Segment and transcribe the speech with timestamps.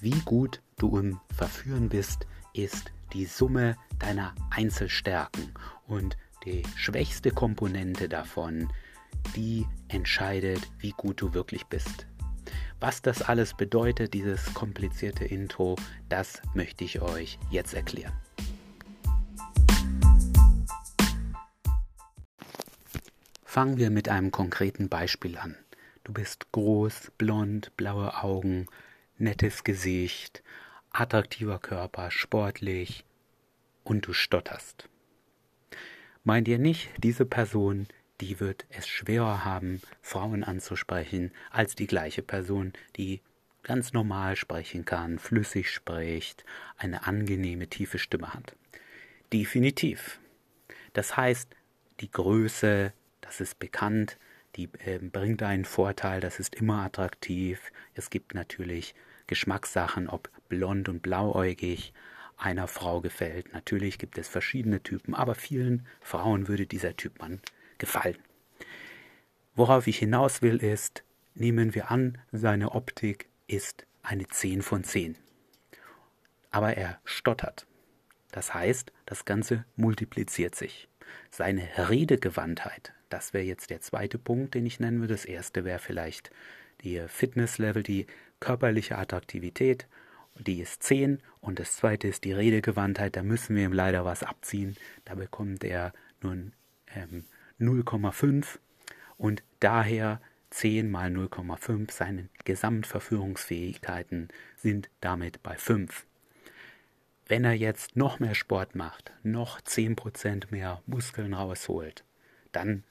[0.00, 5.52] wie gut du im Verführen bist, ist die Summe deiner Einzelstärken.
[5.86, 8.72] Und die schwächste Komponente davon,
[9.36, 12.06] die entscheidet, wie gut du wirklich bist.
[12.80, 15.76] Was das alles bedeutet, dieses komplizierte Intro,
[16.08, 18.14] das möchte ich euch jetzt erklären.
[23.44, 25.56] Fangen wir mit einem konkreten Beispiel an.
[26.04, 28.66] Du bist groß, blond, blaue Augen,
[29.20, 30.42] nettes Gesicht,
[30.90, 33.04] attraktiver Körper, sportlich
[33.84, 34.88] und du stotterst.
[36.24, 37.86] Meint ihr nicht, diese Person,
[38.20, 43.22] die wird es schwerer haben, Frauen anzusprechen, als die gleiche Person, die
[43.62, 46.44] ganz normal sprechen kann, flüssig spricht,
[46.76, 48.56] eine angenehme, tiefe Stimme hat.
[49.32, 50.20] Definitiv.
[50.92, 51.54] Das heißt,
[52.00, 54.18] die Größe, das ist bekannt,
[54.56, 57.70] die äh, bringt einen Vorteil, das ist immer attraktiv.
[57.94, 58.94] Es gibt natürlich
[59.30, 61.92] Geschmackssachen, ob blond und blauäugig
[62.36, 63.52] einer Frau gefällt.
[63.52, 67.40] Natürlich gibt es verschiedene Typen, aber vielen Frauen würde dieser Typ Mann
[67.78, 68.18] gefallen.
[69.54, 75.16] Worauf ich hinaus will ist, nehmen wir an, seine Optik ist eine 10 von 10.
[76.50, 77.68] Aber er stottert.
[78.32, 80.88] Das heißt, das Ganze multipliziert sich.
[81.30, 85.14] Seine Redegewandtheit, das wäre jetzt der zweite Punkt, den ich nennen würde.
[85.14, 86.32] Das erste wäre vielleicht
[86.82, 88.06] die Fitnesslevel, die
[88.40, 89.86] körperliche Attraktivität,
[90.38, 94.22] die ist 10 und das zweite ist die Redegewandtheit, da müssen wir ihm leider was
[94.22, 94.76] abziehen.
[95.04, 96.52] Da bekommt er nun
[96.94, 97.24] ähm,
[97.60, 98.58] 0,5
[99.18, 106.06] und daher 10 mal 0,5, seine Gesamtverführungsfähigkeiten sind damit bei 5.
[107.26, 112.04] Wenn er jetzt noch mehr Sport macht, noch 10% mehr Muskeln rausholt,
[112.50, 112.82] dann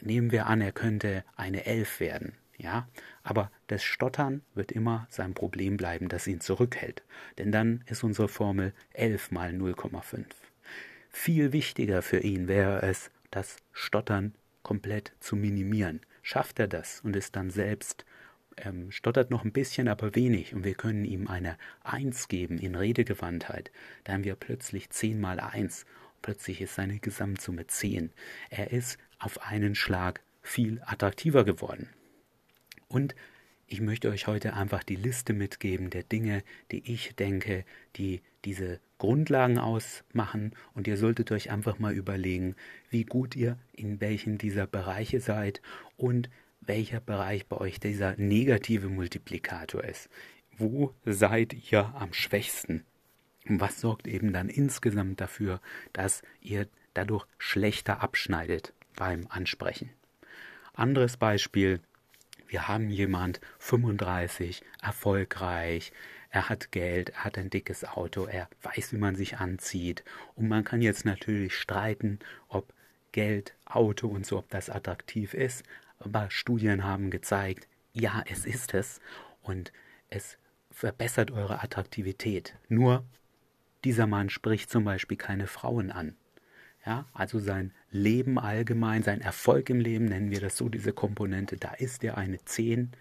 [0.00, 2.34] nehmen wir an, er könnte eine 11 werden.
[2.58, 2.88] Ja,
[3.22, 7.04] aber das Stottern wird immer sein Problem bleiben, das ihn zurückhält.
[7.38, 10.24] Denn dann ist unsere Formel 11 mal 0,5.
[11.08, 16.00] Viel wichtiger für ihn wäre es, das Stottern komplett zu minimieren.
[16.22, 18.04] Schafft er das und ist dann selbst
[18.64, 22.74] ähm, stottert noch ein bisschen, aber wenig und wir können ihm eine 1 geben in
[22.74, 23.70] Redegewandtheit,
[24.04, 25.86] dann haben wir plötzlich 10 mal 1.
[26.22, 28.10] Plötzlich ist seine Gesamtsumme 10.
[28.50, 31.88] Er ist auf einen Schlag viel attraktiver geworden.
[32.88, 33.14] Und
[33.66, 37.64] ich möchte euch heute einfach die Liste mitgeben der Dinge, die ich denke,
[37.96, 40.54] die diese Grundlagen ausmachen.
[40.72, 42.56] Und ihr solltet euch einfach mal überlegen,
[42.88, 45.60] wie gut ihr in welchen dieser Bereiche seid
[45.98, 46.30] und
[46.62, 50.08] welcher Bereich bei euch dieser negative Multiplikator ist.
[50.56, 52.84] Wo seid ihr am schwächsten?
[53.46, 55.60] Und was sorgt eben dann insgesamt dafür,
[55.92, 59.90] dass ihr dadurch schlechter abschneidet beim Ansprechen?
[60.74, 61.80] Anderes Beispiel,
[62.48, 65.92] wir haben jemand 35, erfolgreich,
[66.30, 70.04] er hat Geld, er hat ein dickes Auto, er weiß, wie man sich anzieht.
[70.34, 72.72] Und man kann jetzt natürlich streiten, ob
[73.12, 75.64] Geld, Auto und so, ob das attraktiv ist.
[75.98, 79.00] Aber Studien haben gezeigt, ja, es ist es.
[79.42, 79.72] Und
[80.10, 80.38] es
[80.70, 82.54] verbessert eure Attraktivität.
[82.68, 83.04] Nur
[83.84, 86.16] dieser Mann spricht zum Beispiel keine Frauen an.
[86.88, 91.58] Ja, also sein Leben allgemein, sein Erfolg im Leben, nennen wir das so, diese Komponente,
[91.58, 92.92] da ist er eine 10,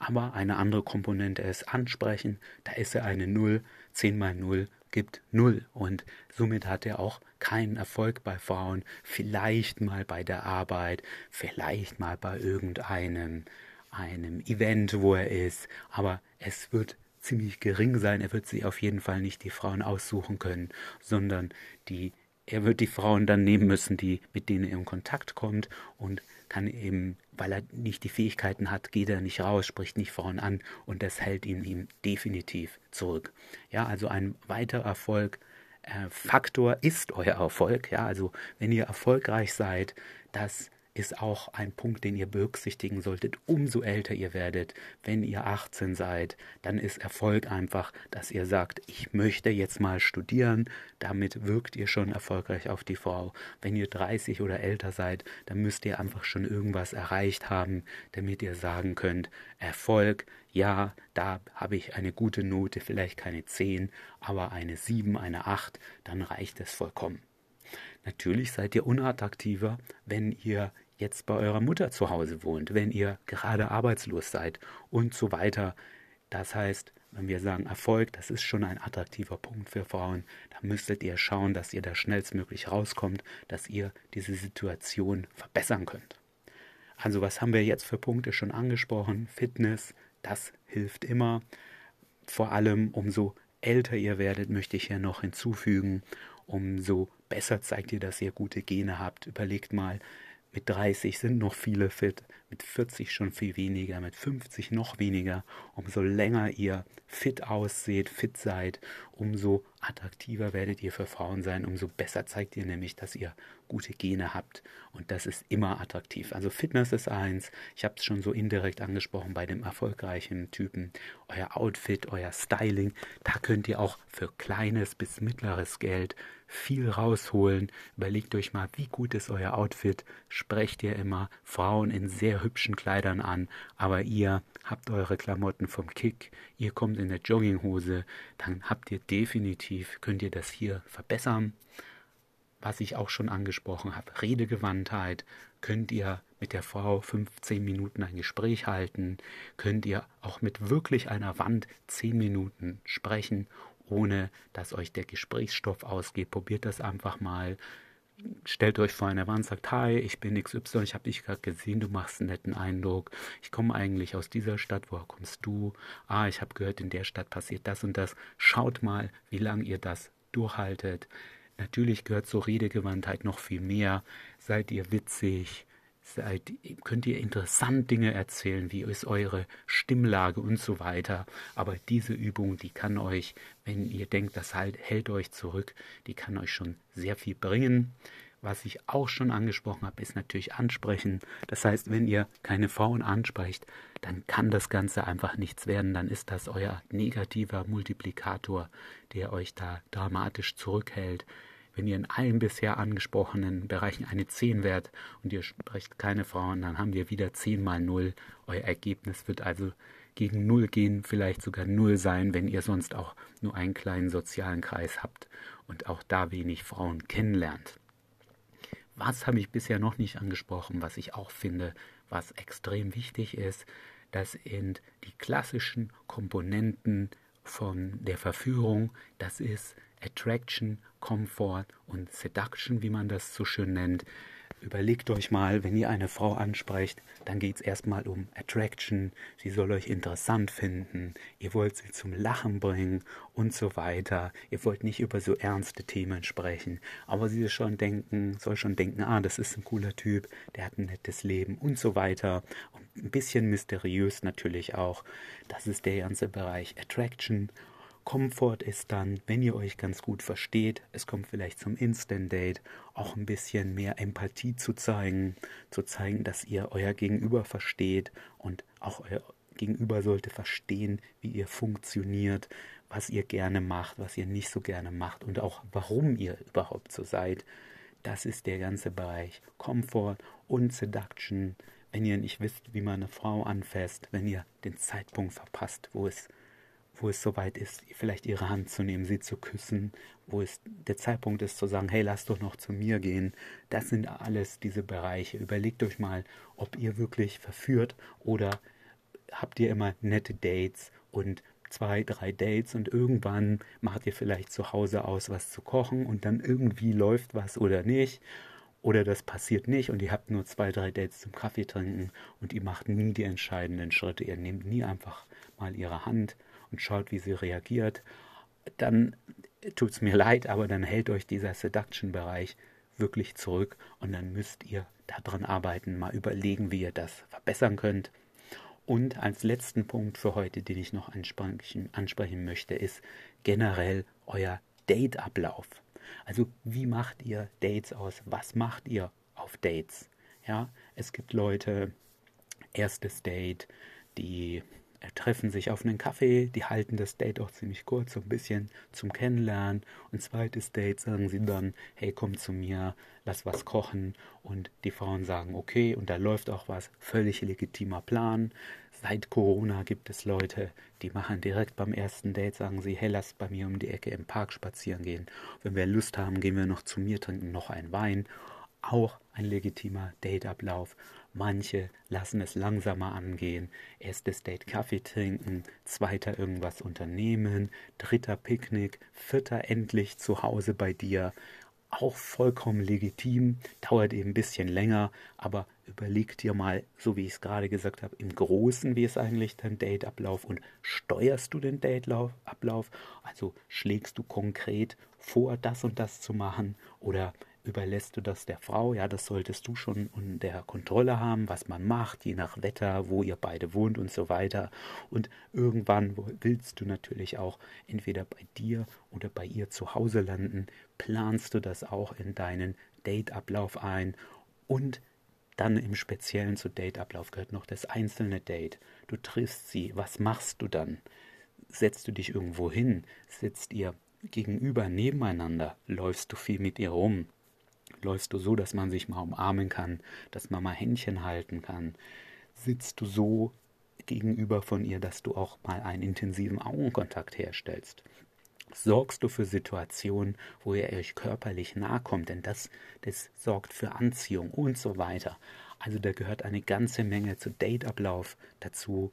[0.00, 3.62] aber eine andere Komponente ist ansprechen, da ist er eine 0,
[3.92, 9.80] 10 mal 0 gibt 0 und somit hat er auch keinen Erfolg bei Frauen, vielleicht
[9.80, 13.44] mal bei der Arbeit, vielleicht mal bei irgendeinem
[13.92, 18.82] einem Event, wo er ist, aber es wird ziemlich gering sein, er wird sich auf
[18.82, 20.70] jeden Fall nicht die Frauen aussuchen können,
[21.00, 21.50] sondern
[21.88, 22.12] die
[22.46, 25.68] er wird die Frauen dann nehmen müssen, die, mit denen er in Kontakt kommt
[25.98, 30.12] und kann eben, weil er nicht die Fähigkeiten hat, geht er nicht raus, spricht nicht
[30.12, 33.32] Frauen an und das hält ihn ihm definitiv zurück.
[33.70, 35.40] Ja, also ein weiterer Erfolg,
[35.82, 37.90] äh, Faktor ist euer Erfolg.
[37.90, 39.94] Ja, also wenn ihr erfolgreich seid,
[40.32, 44.74] das ist auch ein Punkt, den ihr berücksichtigen solltet, umso älter ihr werdet.
[45.02, 50.00] Wenn ihr 18 seid, dann ist Erfolg einfach, dass ihr sagt, ich möchte jetzt mal
[50.00, 50.70] studieren.
[50.98, 53.32] Damit wirkt ihr schon erfolgreich auf die Frau.
[53.60, 58.42] Wenn ihr 30 oder älter seid, dann müsst ihr einfach schon irgendwas erreicht haben, damit
[58.42, 59.28] ihr sagen könnt,
[59.58, 63.90] Erfolg, ja, da habe ich eine gute Note, vielleicht keine 10,
[64.20, 67.20] aber eine 7, eine 8, dann reicht es vollkommen.
[68.04, 73.18] Natürlich seid ihr unattraktiver, wenn ihr jetzt bei eurer Mutter zu Hause wohnt, wenn ihr
[73.26, 74.58] gerade arbeitslos seid
[74.90, 75.74] und so weiter.
[76.30, 80.68] Das heißt, wenn wir sagen Erfolg, das ist schon ein attraktiver Punkt für Frauen, dann
[80.68, 86.16] müsstet ihr schauen, dass ihr da schnellstmöglich rauskommt, dass ihr diese Situation verbessern könnt.
[86.96, 89.28] Also was haben wir jetzt für Punkte schon angesprochen?
[89.32, 91.42] Fitness, das hilft immer.
[92.26, 96.02] vor allem umso älter ihr werdet, möchte ich ja noch hinzufügen,
[96.46, 99.26] umso besser zeigt ihr, dass ihr gute Gene habt.
[99.26, 100.00] Überlegt mal,
[100.56, 105.44] mit 30 sind noch viele fit, mit 40 schon viel weniger, mit 50 noch weniger.
[105.74, 108.80] Umso länger ihr fit ausseht, fit seid,
[109.12, 113.34] umso attraktiver werdet ihr für Frauen sein, umso besser zeigt ihr nämlich, dass ihr
[113.68, 114.62] gute Gene habt.
[114.92, 116.32] Und das ist immer attraktiv.
[116.32, 117.50] Also Fitness ist eins.
[117.74, 120.92] Ich habe es schon so indirekt angesprochen bei dem erfolgreichen Typen.
[121.28, 122.92] Euer Outfit, euer Styling,
[123.24, 126.16] da könnt ihr auch für kleines bis mittleres Geld
[126.46, 127.72] viel rausholen.
[127.96, 130.04] Überlegt euch mal, wie gut ist euer Outfit.
[130.28, 135.88] Sprecht ihr immer Frauen in sehr hübschen Kleidern an, aber ihr habt eure Klamotten vom
[135.88, 138.04] Kick, ihr kommt in der Jogginghose,
[138.38, 141.52] dann habt ihr definitiv, könnt ihr das hier verbessern.
[142.60, 145.24] Was ich auch schon angesprochen habe, Redegewandtheit,
[145.60, 149.18] könnt ihr mit der Frau 15 Minuten ein Gespräch halten,
[149.56, 153.46] könnt ihr auch mit wirklich einer Wand 10 Minuten sprechen,
[153.88, 156.30] ohne dass euch der Gesprächsstoff ausgeht.
[156.30, 157.56] Probiert das einfach mal
[158.44, 161.80] stellt euch vor eine Wand, sagt, hi, ich bin XY, ich habe dich gerade gesehen,
[161.80, 163.10] du machst einen netten Eindruck.
[163.42, 165.72] Ich komme eigentlich aus dieser Stadt, woher kommst du?
[166.06, 168.16] Ah, ich habe gehört, in der Stadt passiert das und das.
[168.38, 171.08] Schaut mal, wie lange ihr das durchhaltet.
[171.58, 174.04] Natürlich gehört zur Redegewandtheit noch viel mehr.
[174.38, 175.65] Seid ihr witzig?
[176.84, 181.26] Könnt ihr interessant Dinge erzählen, wie ist eure Stimmlage und so weiter.
[181.54, 185.74] Aber diese Übung, die kann euch, wenn ihr denkt, das halt, hält euch zurück,
[186.06, 187.92] die kann euch schon sehr viel bringen.
[188.42, 191.20] Was ich auch schon angesprochen habe, ist natürlich ansprechen.
[191.48, 193.66] Das heißt, wenn ihr keine Frauen ansprecht,
[194.02, 195.94] dann kann das Ganze einfach nichts werden.
[195.94, 198.70] Dann ist das euer negativer Multiplikator,
[199.14, 201.26] der euch da dramatisch zurückhält.
[201.76, 204.90] Wenn ihr in allen bisher angesprochenen Bereichen eine 10 wärt
[205.22, 208.14] und ihr sprecht keine Frauen, dann haben wir wieder 10 mal 0.
[208.46, 209.72] Euer Ergebnis wird also
[210.14, 214.62] gegen 0 gehen, vielleicht sogar 0 sein, wenn ihr sonst auch nur einen kleinen sozialen
[214.62, 215.28] Kreis habt
[215.68, 217.78] und auch da wenig Frauen kennenlernt.
[218.94, 221.74] Was habe ich bisher noch nicht angesprochen, was ich auch finde,
[222.08, 223.66] was extrem wichtig ist,
[224.12, 227.10] das sind die klassischen Komponenten
[227.44, 229.76] von der Verführung, das ist
[230.06, 234.04] Attraction, Comfort und Seduction, wie man das so schön nennt.
[234.60, 239.50] Überlegt euch mal, wenn ihr eine Frau ansprecht, dann geht es erstmal um Attraction, sie
[239.50, 243.04] soll euch interessant finden, ihr wollt sie zum Lachen bringen
[243.34, 244.32] und so weiter.
[244.50, 249.02] Ihr wollt nicht über so ernste Themen sprechen, aber sie schon denken, soll schon denken,
[249.02, 252.42] ah, das ist ein cooler Typ, der hat ein nettes Leben und so weiter.
[252.72, 255.04] Und ein bisschen mysteriös natürlich auch.
[255.48, 257.50] Das ist der ganze Bereich Attraction
[258.06, 262.62] Comfort ist dann, wenn ihr euch ganz gut versteht, es kommt vielleicht zum Instant Date,
[262.94, 265.34] auch ein bisschen mehr Empathie zu zeigen,
[265.70, 269.24] zu zeigen, dass ihr euer Gegenüber versteht und auch euer
[269.56, 272.48] Gegenüber sollte verstehen, wie ihr funktioniert,
[272.88, 276.92] was ihr gerne macht, was ihr nicht so gerne macht und auch warum ihr überhaupt
[276.92, 277.44] so seid.
[278.04, 281.56] Das ist der ganze Bereich Comfort und Seduction.
[281.90, 286.06] Wenn ihr nicht wisst, wie man eine Frau anfasst, wenn ihr den Zeitpunkt verpasst, wo
[286.06, 286.28] es
[287.00, 289.92] wo es soweit ist, vielleicht ihre Hand zu nehmen, sie zu küssen,
[290.26, 293.32] wo es der Zeitpunkt ist zu sagen, hey, lass doch noch zu mir gehen.
[293.70, 295.38] Das sind alles diese Bereiche.
[295.38, 296.24] Überlegt euch mal,
[296.56, 298.60] ob ihr wirklich verführt oder
[299.32, 304.72] habt ihr immer nette Dates und zwei, drei Dates und irgendwann macht ihr vielleicht zu
[304.72, 308.22] Hause aus, was zu kochen und dann irgendwie läuft was oder nicht.
[308.82, 312.52] Oder das passiert nicht und ihr habt nur zwei, drei Dates zum Kaffee trinken und
[312.52, 314.22] ihr macht nie die entscheidenden Schritte.
[314.22, 315.26] Ihr nehmt nie einfach
[315.58, 316.36] mal ihre Hand
[316.70, 318.02] und schaut, wie sie reagiert,
[318.76, 319.16] dann
[319.74, 322.56] tut es mir leid, aber dann hält euch dieser Seduction-Bereich
[322.96, 328.10] wirklich zurück und dann müsst ihr daran arbeiten, mal überlegen, wie ihr das verbessern könnt.
[328.86, 333.02] Und als letzten Punkt für heute, den ich noch ansprechen, ansprechen möchte, ist
[333.42, 335.66] generell euer Date-Ablauf.
[336.24, 338.22] Also wie macht ihr Dates aus?
[338.24, 340.08] Was macht ihr auf Dates?
[340.46, 341.92] Ja, es gibt Leute,
[342.72, 343.66] erstes Date,
[344.18, 344.62] die
[345.14, 348.70] treffen sich auf einen Kaffee, die halten das Date auch ziemlich kurz, so ein bisschen
[348.92, 349.82] zum Kennenlernen.
[350.12, 354.14] Und zweites Date sagen sie dann, hey, komm zu mir, lass was kochen.
[354.42, 358.52] Und die Frauen sagen, okay, und da läuft auch was, völlig legitimer Plan.
[359.02, 360.70] Seit Corona gibt es Leute,
[361.02, 364.10] die machen direkt beim ersten Date, sagen sie, hey, lass bei mir um die Ecke
[364.10, 365.26] im Park spazieren gehen.
[365.62, 368.26] Wenn wir Lust haben, gehen wir noch zu mir, trinken noch einen Wein.
[368.88, 370.96] Auch ein legitimer Dateablauf.
[371.32, 373.68] Manche lassen es langsamer angehen.
[373.98, 381.32] Erstes Date Kaffee trinken, zweiter irgendwas unternehmen, dritter Picknick, vierter endlich zu Hause bei dir.
[381.90, 387.32] auch vollkommen legitim, dauert eben ein bisschen länger, aber überleg dir mal, so wie ich
[387.34, 391.80] es gerade gesagt habe, im Großen, wie ist eigentlich dein Dateablauf und steuerst du den
[391.80, 392.90] Dateablauf?
[393.22, 397.32] Also schlägst du konkret vor, das und das zu machen oder
[397.66, 398.94] überlässt du das der Frau?
[398.94, 403.22] Ja, das solltest du schon unter Kontrolle haben, was man macht, je nach Wetter, wo
[403.22, 404.70] ihr beide wohnt und so weiter.
[405.10, 410.66] Und irgendwann willst du natürlich auch entweder bei dir oder bei ihr zu Hause landen.
[410.98, 414.16] Planst du das auch in deinen Dateablauf ein
[414.66, 415.00] und
[415.56, 418.78] dann im Speziellen zu Dateablauf gehört noch das einzelne Date.
[419.06, 420.98] Du triffst sie, was machst du dann?
[421.68, 423.04] Setzt du dich irgendwo hin?
[423.26, 425.76] Sitzt ihr gegenüber nebeneinander?
[425.86, 427.26] Läufst du viel mit ihr rum?
[428.02, 430.00] Läufst du so, dass man sich mal umarmen kann,
[430.30, 431.94] dass man mal Händchen halten kann?
[432.54, 433.52] Sitzt du so
[434.06, 438.02] gegenüber von ihr, dass du auch mal einen intensiven Augenkontakt herstellst?
[438.72, 442.68] Sorgst du für Situationen, wo ihr euch körperlich nahe kommt, denn das,
[443.02, 445.38] das sorgt für Anziehung und so weiter.
[445.78, 449.12] Also da gehört eine ganze Menge zu Dateablauf dazu.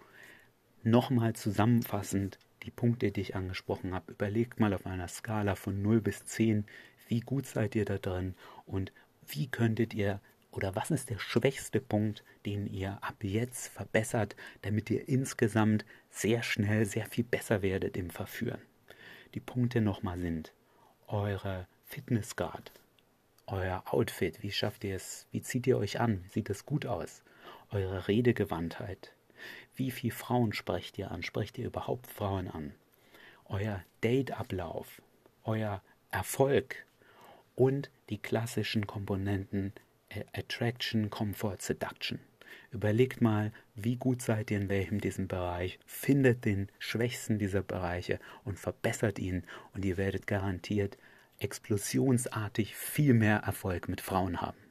[0.81, 4.13] Nochmal zusammenfassend die Punkte, die ich angesprochen habe.
[4.13, 6.65] Überlegt mal auf einer Skala von 0 bis 10,
[7.07, 8.35] wie gut seid ihr da drin?
[8.65, 8.91] Und
[9.27, 10.19] wie könntet ihr
[10.53, 16.43] oder was ist der schwächste Punkt, den ihr ab jetzt verbessert, damit ihr insgesamt sehr
[16.43, 18.61] schnell sehr viel besser werdet im Verführen.
[19.33, 20.53] Die Punkte nochmal sind
[21.07, 22.71] eure Fitnessgrad,
[23.47, 27.23] euer Outfit, wie schafft ihr es, wie zieht ihr euch an, sieht es gut aus,
[27.71, 29.11] eure Redegewandtheit,
[29.75, 32.73] wie viele Frauen sprecht ihr an, sprecht ihr überhaupt Frauen an,
[33.45, 35.01] euer Dateablauf,
[35.43, 35.81] euer
[36.11, 36.85] Erfolg,
[37.55, 39.73] und die klassischen Komponenten
[40.33, 42.19] Attraction, Comfort, Seduction.
[42.71, 48.19] Überlegt mal, wie gut seid ihr in welchem diesem Bereich, findet den schwächsten dieser Bereiche
[48.43, 49.43] und verbessert ihn
[49.73, 50.97] und ihr werdet garantiert
[51.39, 54.62] explosionsartig viel mehr Erfolg mit Frauen haben.